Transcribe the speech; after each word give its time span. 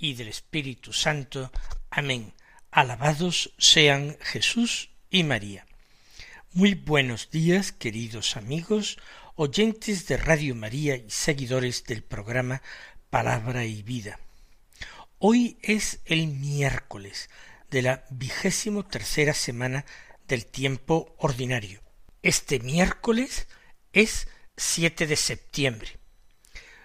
y 0.00 0.14
del 0.14 0.28
Espíritu 0.28 0.92
Santo. 0.92 1.52
Amén. 1.90 2.32
Alabados 2.70 3.52
sean 3.58 4.16
Jesús 4.20 4.90
y 5.10 5.22
María. 5.22 5.66
Muy 6.52 6.74
buenos 6.74 7.30
días, 7.30 7.72
queridos 7.72 8.36
amigos, 8.36 8.98
oyentes 9.36 10.08
de 10.08 10.16
Radio 10.16 10.54
María 10.54 10.96
y 10.96 11.10
seguidores 11.10 11.84
del 11.84 12.02
programa 12.02 12.62
Palabra 13.10 13.64
y 13.64 13.82
Vida. 13.82 14.18
Hoy 15.18 15.58
es 15.62 16.00
el 16.06 16.28
miércoles 16.28 17.28
de 17.70 17.82
la 17.82 18.04
vigésimo 18.10 18.86
tercera 18.86 19.34
semana 19.34 19.84
del 20.26 20.46
tiempo 20.46 21.14
ordinario. 21.18 21.82
Este 22.22 22.58
miércoles 22.58 23.46
es 23.92 24.26
7 24.56 25.06
de 25.06 25.16
septiembre 25.16 26.00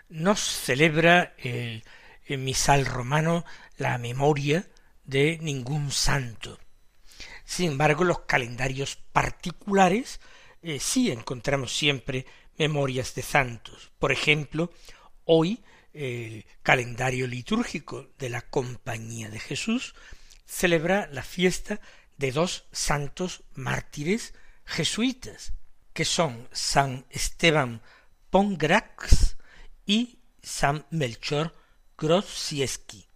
nos 0.10 0.40
celebra 0.40 1.34
el, 1.38 1.84
misal 2.30 2.86
romano 2.86 3.46
la 3.78 3.98
memoria 3.98 4.68
de 5.04 5.38
ningún 5.42 5.92
santo. 5.92 6.60
Sin 7.46 7.72
embargo, 7.72 8.04
los 8.04 8.22
calendarios 8.22 8.96
particulares 8.96 10.20
eh, 10.62 10.80
sí 10.80 11.12
encontramos 11.12 11.76
siempre 11.76 12.26
memorias 12.58 13.14
de 13.16 13.22
santos. 13.22 13.92
Por 14.00 14.12
ejemplo, 14.12 14.72
hoy 15.26 15.64
el 15.94 16.46
calendario 16.64 17.28
litúrgico 17.28 18.10
de 18.18 18.30
la 18.30 18.42
Compañía 18.42 19.30
de 19.30 19.40
Jesús 19.40 19.96
celebra 20.46 21.08
la 21.12 21.24
fiesta 21.24 21.80
de 22.18 22.32
dos 22.32 22.66
santos 22.72 23.44
mártires 23.54 24.34
jesuitas, 24.66 25.54
que 25.94 26.06
son 26.06 26.50
San 26.52 27.06
Esteban 27.10 27.82
Pongrax 28.30 29.38
y 29.86 30.20
San 30.42 30.86
Melchor 30.90 31.54
Grodzieski. 31.98 33.08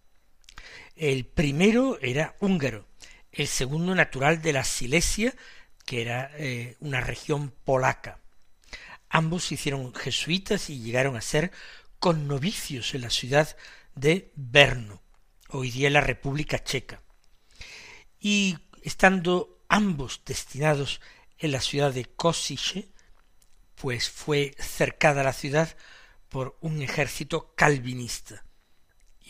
El 0.96 1.24
primero 1.26 1.98
era 2.00 2.36
húngaro, 2.40 2.86
el 3.32 3.46
segundo 3.46 3.94
natural 3.94 4.42
de 4.42 4.52
la 4.52 4.64
Silesia, 4.64 5.34
que 5.84 6.02
era 6.02 6.30
eh, 6.36 6.76
una 6.80 7.00
región 7.00 7.52
polaca. 7.64 8.20
Ambos 9.08 9.44
se 9.44 9.54
hicieron 9.54 9.94
jesuitas 9.94 10.70
y 10.70 10.80
llegaron 10.80 11.16
a 11.16 11.20
ser 11.20 11.52
connovicios 11.98 12.94
en 12.94 13.02
la 13.02 13.10
ciudad 13.10 13.56
de 13.94 14.32
Brno, 14.36 15.02
hoy 15.48 15.70
día 15.70 15.90
la 15.90 16.00
República 16.00 16.62
Checa. 16.62 17.02
Y 18.18 18.58
estando 18.82 19.62
ambos 19.68 20.22
destinados 20.24 21.00
en 21.38 21.52
la 21.52 21.60
ciudad 21.60 21.92
de 21.92 22.04
Kosice, 22.04 22.88
pues 23.74 24.10
fue 24.10 24.54
cercada 24.58 25.22
la 25.22 25.32
ciudad 25.32 25.76
por 26.28 26.56
un 26.60 26.82
ejército 26.82 27.54
calvinista. 27.54 28.44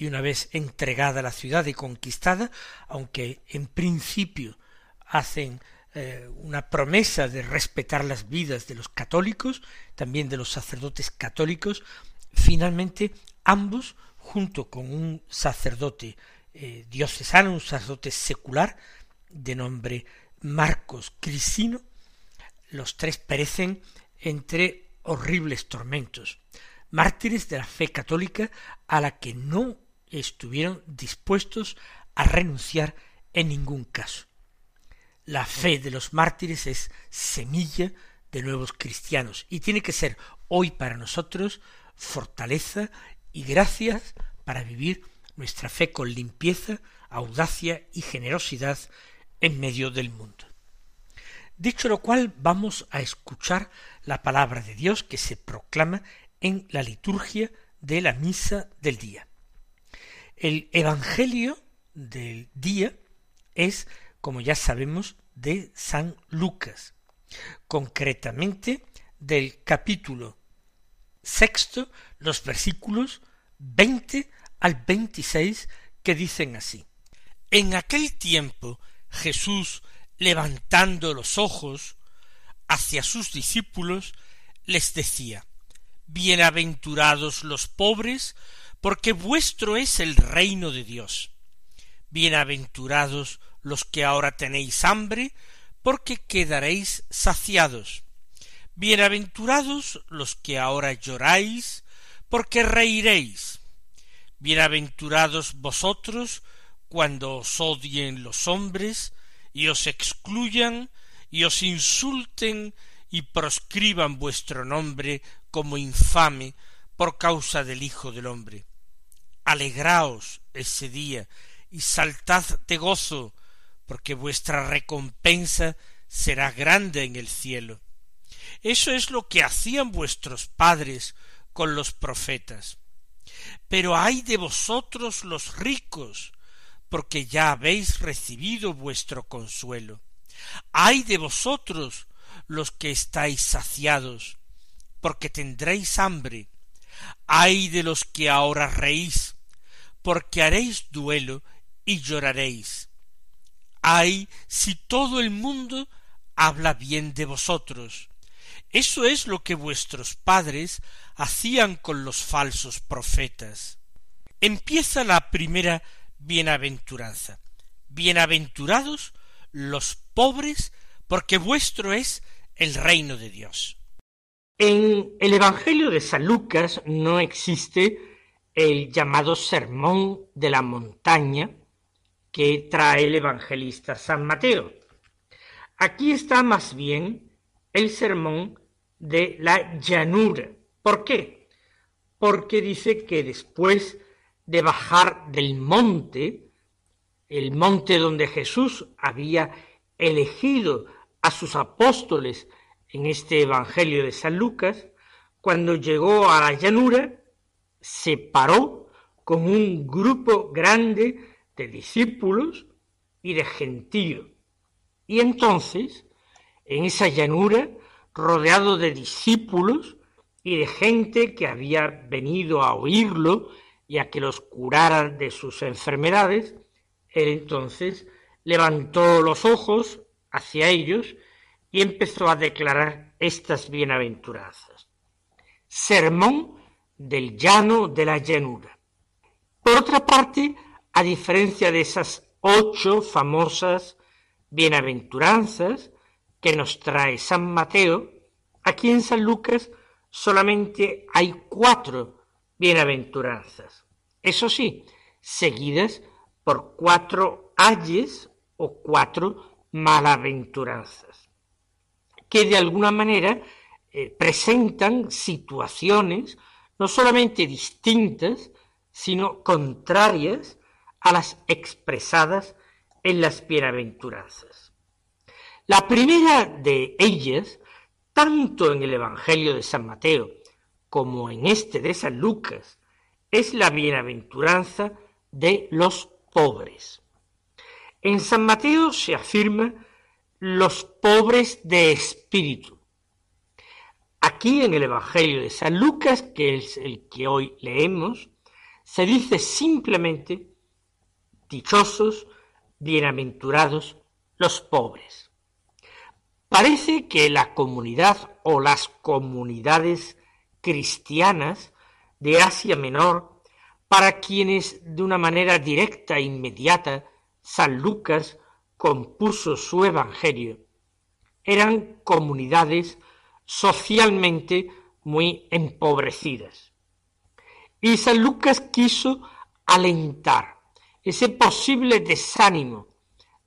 Y 0.00 0.06
una 0.06 0.22
vez 0.22 0.48
entregada 0.52 1.20
la 1.20 1.30
ciudad 1.30 1.66
y 1.66 1.74
conquistada, 1.74 2.50
aunque 2.88 3.42
en 3.48 3.66
principio 3.66 4.56
hacen 5.06 5.60
eh, 5.94 6.26
una 6.36 6.70
promesa 6.70 7.28
de 7.28 7.42
respetar 7.42 8.06
las 8.06 8.30
vidas 8.30 8.66
de 8.66 8.76
los 8.76 8.88
católicos, 8.88 9.60
también 9.96 10.30
de 10.30 10.38
los 10.38 10.48
sacerdotes 10.48 11.10
católicos, 11.10 11.82
finalmente 12.32 13.12
ambos, 13.44 13.94
junto 14.16 14.70
con 14.70 14.90
un 14.90 15.22
sacerdote 15.28 16.16
eh, 16.54 16.86
diocesano, 16.88 17.52
un 17.52 17.60
sacerdote 17.60 18.10
secular, 18.10 18.78
de 19.28 19.54
nombre 19.54 20.06
Marcos 20.40 21.12
Crisino, 21.20 21.82
los 22.70 22.96
tres 22.96 23.18
perecen 23.18 23.82
entre 24.18 24.88
horribles 25.02 25.68
tormentos 25.68 26.40
mártires 26.90 27.48
de 27.48 27.58
la 27.58 27.64
fe 27.64 27.88
católica 27.88 28.50
a 28.86 29.00
la 29.00 29.18
que 29.18 29.34
no 29.34 29.76
estuvieron 30.10 30.82
dispuestos 30.86 31.76
a 32.14 32.24
renunciar 32.24 32.94
en 33.32 33.48
ningún 33.48 33.84
caso. 33.84 34.26
La 35.24 35.46
fe 35.46 35.78
de 35.78 35.90
los 35.90 36.12
mártires 36.12 36.66
es 36.66 36.90
semilla 37.08 37.92
de 38.32 38.42
nuevos 38.42 38.72
cristianos 38.72 39.46
y 39.48 39.60
tiene 39.60 39.80
que 39.80 39.92
ser 39.92 40.16
hoy 40.48 40.70
para 40.70 40.96
nosotros 40.96 41.60
fortaleza 41.94 42.90
y 43.32 43.44
gracias 43.44 44.14
para 44.44 44.64
vivir 44.64 45.02
nuestra 45.36 45.68
fe 45.68 45.92
con 45.92 46.12
limpieza, 46.12 46.80
audacia 47.08 47.86
y 47.92 48.02
generosidad 48.02 48.78
en 49.40 49.60
medio 49.60 49.90
del 49.90 50.10
mundo. 50.10 50.46
Dicho 51.56 51.88
lo 51.88 51.98
cual, 51.98 52.32
vamos 52.38 52.86
a 52.90 53.00
escuchar 53.00 53.70
la 54.04 54.22
palabra 54.22 54.62
de 54.62 54.74
Dios 54.74 55.04
que 55.04 55.18
se 55.18 55.36
proclama 55.36 56.02
en 56.40 56.66
la 56.70 56.82
liturgia 56.82 57.52
de 57.80 58.00
la 58.00 58.14
misa 58.14 58.70
del 58.80 58.96
día. 58.96 59.29
El 60.40 60.70
Evangelio 60.72 61.62
del 61.92 62.48
día 62.54 62.98
es, 63.54 63.86
como 64.22 64.40
ya 64.40 64.54
sabemos, 64.54 65.16
de 65.34 65.70
San 65.74 66.16
Lucas, 66.30 66.94
concretamente 67.68 68.86
del 69.18 69.62
capítulo 69.64 70.38
sexto, 71.22 71.92
los 72.18 72.42
versículos 72.42 73.20
veinte 73.58 74.30
al 74.60 74.76
veintiséis 74.86 75.68
que 76.02 76.14
dicen 76.14 76.56
así. 76.56 76.86
En 77.50 77.74
aquel 77.74 78.16
tiempo 78.16 78.80
Jesús, 79.10 79.82
levantando 80.16 81.12
los 81.12 81.36
ojos 81.36 81.98
hacia 82.66 83.02
sus 83.02 83.34
discípulos, 83.34 84.14
les 84.64 84.94
decía 84.94 85.46
Bienaventurados 86.06 87.44
los 87.44 87.68
pobres, 87.68 88.36
porque 88.80 89.12
vuestro 89.12 89.76
es 89.76 90.00
el 90.00 90.16
reino 90.16 90.70
de 90.70 90.84
Dios. 90.84 91.30
Bienaventurados 92.08 93.40
los 93.62 93.84
que 93.84 94.04
ahora 94.04 94.36
tenéis 94.36 94.84
hambre, 94.84 95.34
porque 95.82 96.16
quedaréis 96.16 97.04
saciados. 97.10 98.04
Bienaventurados 98.74 100.02
los 100.08 100.34
que 100.34 100.58
ahora 100.58 100.94
lloráis, 100.94 101.84
porque 102.28 102.62
reiréis. 102.62 103.60
Bienaventurados 104.38 105.60
vosotros 105.60 106.42
cuando 106.88 107.36
os 107.36 107.60
odien 107.60 108.22
los 108.22 108.48
hombres, 108.48 109.12
y 109.52 109.68
os 109.68 109.86
excluyan, 109.86 110.90
y 111.30 111.44
os 111.44 111.62
insulten, 111.62 112.74
y 113.10 113.22
proscriban 113.22 114.18
vuestro 114.18 114.64
nombre 114.64 115.22
como 115.50 115.76
infame 115.76 116.54
por 116.96 117.18
causa 117.18 117.64
del 117.64 117.82
Hijo 117.82 118.12
del 118.12 118.26
hombre. 118.26 118.69
Alegraos 119.44 120.40
ese 120.54 120.88
día 120.88 121.28
y 121.70 121.80
saltad 121.80 122.44
de 122.66 122.76
gozo, 122.76 123.34
porque 123.86 124.14
vuestra 124.14 124.68
recompensa 124.68 125.76
será 126.08 126.50
grande 126.50 127.04
en 127.04 127.16
el 127.16 127.28
cielo. 127.28 127.80
Eso 128.62 128.92
es 128.92 129.10
lo 129.10 129.28
que 129.28 129.42
hacían 129.42 129.92
vuestros 129.92 130.46
padres 130.46 131.14
con 131.52 131.74
los 131.74 131.92
profetas. 131.92 132.78
Pero 133.68 133.96
ay 133.96 134.22
de 134.22 134.36
vosotros 134.36 135.24
los 135.24 135.56
ricos, 135.56 136.32
porque 136.88 137.26
ya 137.26 137.52
habéis 137.52 138.00
recibido 138.00 138.74
vuestro 138.74 139.22
consuelo. 139.22 140.00
Ay 140.72 141.02
de 141.04 141.18
vosotros 141.18 142.08
los 142.46 142.70
que 142.70 142.90
estáis 142.90 143.42
saciados, 143.42 144.38
porque 145.00 145.30
tendréis 145.30 145.98
hambre. 145.98 146.48
Ay 147.26 147.68
de 147.68 147.82
los 147.82 148.04
que 148.04 148.28
ahora 148.28 148.68
reís, 148.68 149.36
porque 150.02 150.42
haréis 150.42 150.86
duelo 150.90 151.42
y 151.84 152.00
lloraréis. 152.00 152.88
Ay 153.82 154.28
si 154.46 154.74
todo 154.74 155.20
el 155.20 155.30
mundo 155.30 155.88
habla 156.36 156.74
bien 156.74 157.14
de 157.14 157.24
vosotros. 157.24 158.08
Eso 158.70 159.04
es 159.04 159.26
lo 159.26 159.42
que 159.42 159.54
vuestros 159.54 160.14
padres 160.14 160.80
hacían 161.16 161.76
con 161.76 162.04
los 162.04 162.18
falsos 162.18 162.80
profetas. 162.80 163.78
Empieza 164.40 165.04
la 165.04 165.30
primera 165.30 165.82
bienaventuranza. 166.18 167.40
Bienaventurados 167.88 169.12
los 169.52 169.96
pobres, 170.14 170.72
porque 171.08 171.38
vuestro 171.38 171.92
es 171.92 172.22
el 172.54 172.74
reino 172.74 173.16
de 173.16 173.30
Dios. 173.30 173.76
En 174.62 175.16
el 175.20 175.32
Evangelio 175.32 175.88
de 175.88 176.02
San 176.02 176.26
Lucas 176.26 176.82
no 176.84 177.18
existe 177.18 177.98
el 178.52 178.92
llamado 178.92 179.34
sermón 179.34 180.26
de 180.34 180.50
la 180.50 180.60
montaña 180.60 181.56
que 182.30 182.68
trae 182.70 183.04
el 183.04 183.14
evangelista 183.14 183.94
San 183.94 184.26
Mateo. 184.26 184.70
Aquí 185.78 186.12
está 186.12 186.42
más 186.42 186.74
bien 186.74 187.32
el 187.72 187.88
sermón 187.88 188.60
de 188.98 189.38
la 189.40 189.78
llanura. 189.78 190.50
¿Por 190.82 191.04
qué? 191.04 191.48
Porque 192.18 192.60
dice 192.60 193.06
que 193.06 193.24
después 193.24 193.96
de 194.44 194.60
bajar 194.60 195.32
del 195.32 195.56
monte, 195.56 196.50
el 197.30 197.56
monte 197.56 197.96
donde 197.96 198.26
Jesús 198.26 198.88
había 198.98 199.52
elegido 199.96 200.84
a 201.22 201.30
sus 201.30 201.56
apóstoles 201.56 202.46
en 202.92 203.06
este 203.06 203.42
Evangelio 203.42 204.04
de 204.04 204.12
San 204.12 204.36
Lucas, 204.36 204.88
cuando 205.40 205.76
llegó 205.76 206.28
a 206.28 206.40
la 206.40 206.52
llanura, 206.52 207.22
se 207.80 208.16
paró 208.16 208.88
con 209.24 209.44
un 209.44 209.86
grupo 209.86 210.50
grande 210.50 211.36
de 211.56 211.68
discípulos 211.68 212.66
y 213.22 213.34
de 213.34 213.44
gentío. 213.44 214.28
Y 215.06 215.20
entonces, 215.20 216.06
en 216.64 216.84
esa 216.84 217.08
llanura, 217.08 217.70
rodeado 218.14 218.76
de 218.76 218.90
discípulos 218.92 219.96
y 220.42 220.58
de 220.58 220.66
gente 220.66 221.34
que 221.34 221.46
había 221.46 221.86
venido 221.86 222.62
a 222.62 222.74
oírlo 222.74 223.50
y 223.86 223.98
a 223.98 224.10
que 224.10 224.20
los 224.20 224.40
curara 224.40 225.08
de 225.08 225.30
sus 225.30 225.62
enfermedades, 225.62 226.54
él 227.08 227.28
entonces 227.28 228.06
levantó 228.44 229.22
los 229.22 229.44
ojos 229.44 230.00
hacia 230.30 230.68
ellos 230.68 231.16
y 231.70 231.82
empezó 231.82 232.28
a 232.28 232.36
declarar 232.36 233.14
estas 233.18 233.70
bienaventuranzas. 233.70 234.88
Sermón 235.68 236.56
del 236.96 237.36
llano 237.36 237.88
de 237.88 238.04
la 238.04 238.18
llanura. 238.18 238.78
Por 239.62 239.76
otra 239.76 240.04
parte, 240.04 240.56
a 240.92 241.02
diferencia 241.02 241.70
de 241.70 241.80
esas 241.80 242.26
ocho 242.40 243.02
famosas 243.02 243.96
bienaventuranzas 244.50 245.90
que 246.40 246.56
nos 246.56 246.80
trae 246.80 247.18
San 247.18 247.52
Mateo, 247.52 248.10
aquí 248.62 248.90
en 248.90 249.02
San 249.02 249.22
Lucas 249.22 249.70
solamente 250.10 251.06
hay 251.14 251.32
cuatro 251.48 252.24
bienaventuranzas. 252.58 253.86
Eso 254.22 254.48
sí, 254.48 254.84
seguidas 255.20 256.02
por 256.44 256.74
cuatro 256.76 257.54
ayes 257.56 258.30
o 258.56 258.82
cuatro 258.82 259.66
malaventuranzas, 259.72 261.29
que 262.30 262.46
de 262.46 262.56
alguna 262.56 262.90
manera 262.90 263.42
eh, 263.92 264.08
presentan 264.08 265.10
situaciones 265.10 266.38
no 266.78 266.88
solamente 266.88 267.46
distintas, 267.46 268.50
sino 268.90 269.42
contrarias 269.42 270.58
a 271.00 271.12
las 271.12 271.36
expresadas 271.48 272.56
en 273.02 273.20
las 273.20 273.46
bienaventuranzas. 273.46 274.72
La 275.66 275.86
primera 275.86 276.46
de 276.46 276.96
ellas, 276.98 277.60
tanto 278.12 278.72
en 278.72 278.82
el 278.82 278.94
Evangelio 278.94 279.54
de 279.54 279.62
San 279.62 279.86
Mateo 279.86 280.30
como 280.88 281.30
en 281.30 281.46
este 281.46 281.80
de 281.80 281.94
San 281.94 282.18
Lucas, 282.18 282.78
es 283.30 283.54
la 283.54 283.70
bienaventuranza 283.70 284.92
de 285.30 285.68
los 285.70 286.08
pobres. 286.32 287.02
En 288.02 288.20
San 288.20 288.46
Mateo 288.46 288.92
se 288.92 289.14
afirma 289.14 289.74
los 290.40 290.84
pobres 290.84 291.60
de 291.64 291.92
espíritu. 291.92 292.78
Aquí 294.22 294.62
en 294.62 294.72
el 294.72 294.84
Evangelio 294.84 295.42
de 295.42 295.50
San 295.50 295.78
Lucas, 295.78 296.22
que 296.22 296.56
es 296.56 296.78
el 296.78 297.08
que 297.10 297.28
hoy 297.28 297.56
leemos, 297.60 298.30
se 298.82 299.04
dice 299.04 299.38
simplemente 299.38 300.54
dichosos, 301.50 302.26
bienaventurados 302.78 303.98
los 304.38 304.62
pobres. 304.62 305.30
Parece 306.48 307.06
que 307.06 307.28
la 307.28 307.52
comunidad 307.54 308.38
o 308.42 308.60
las 308.60 308.88
comunidades 308.88 310.16
cristianas 310.62 311.74
de 312.18 312.40
Asia 312.40 312.76
Menor, 312.76 313.42
para 313.88 314.20
quienes 314.20 314.80
de 314.84 315.02
una 315.02 315.18
manera 315.18 315.58
directa 315.58 316.16
e 316.16 316.22
inmediata 316.22 317.04
San 317.42 317.76
Lucas 317.76 318.38
compuso 318.80 319.58
su 319.58 319.84
Evangelio, 319.84 320.56
eran 321.44 322.00
comunidades 322.02 322.96
socialmente 323.44 324.70
muy 325.04 325.46
empobrecidas. 325.50 326.72
Y 327.82 327.98
San 327.98 328.22
Lucas 328.22 328.62
quiso 328.72 329.20
alentar 329.66 330.62
ese 331.02 331.28
posible 331.28 332.00
desánimo 332.00 332.86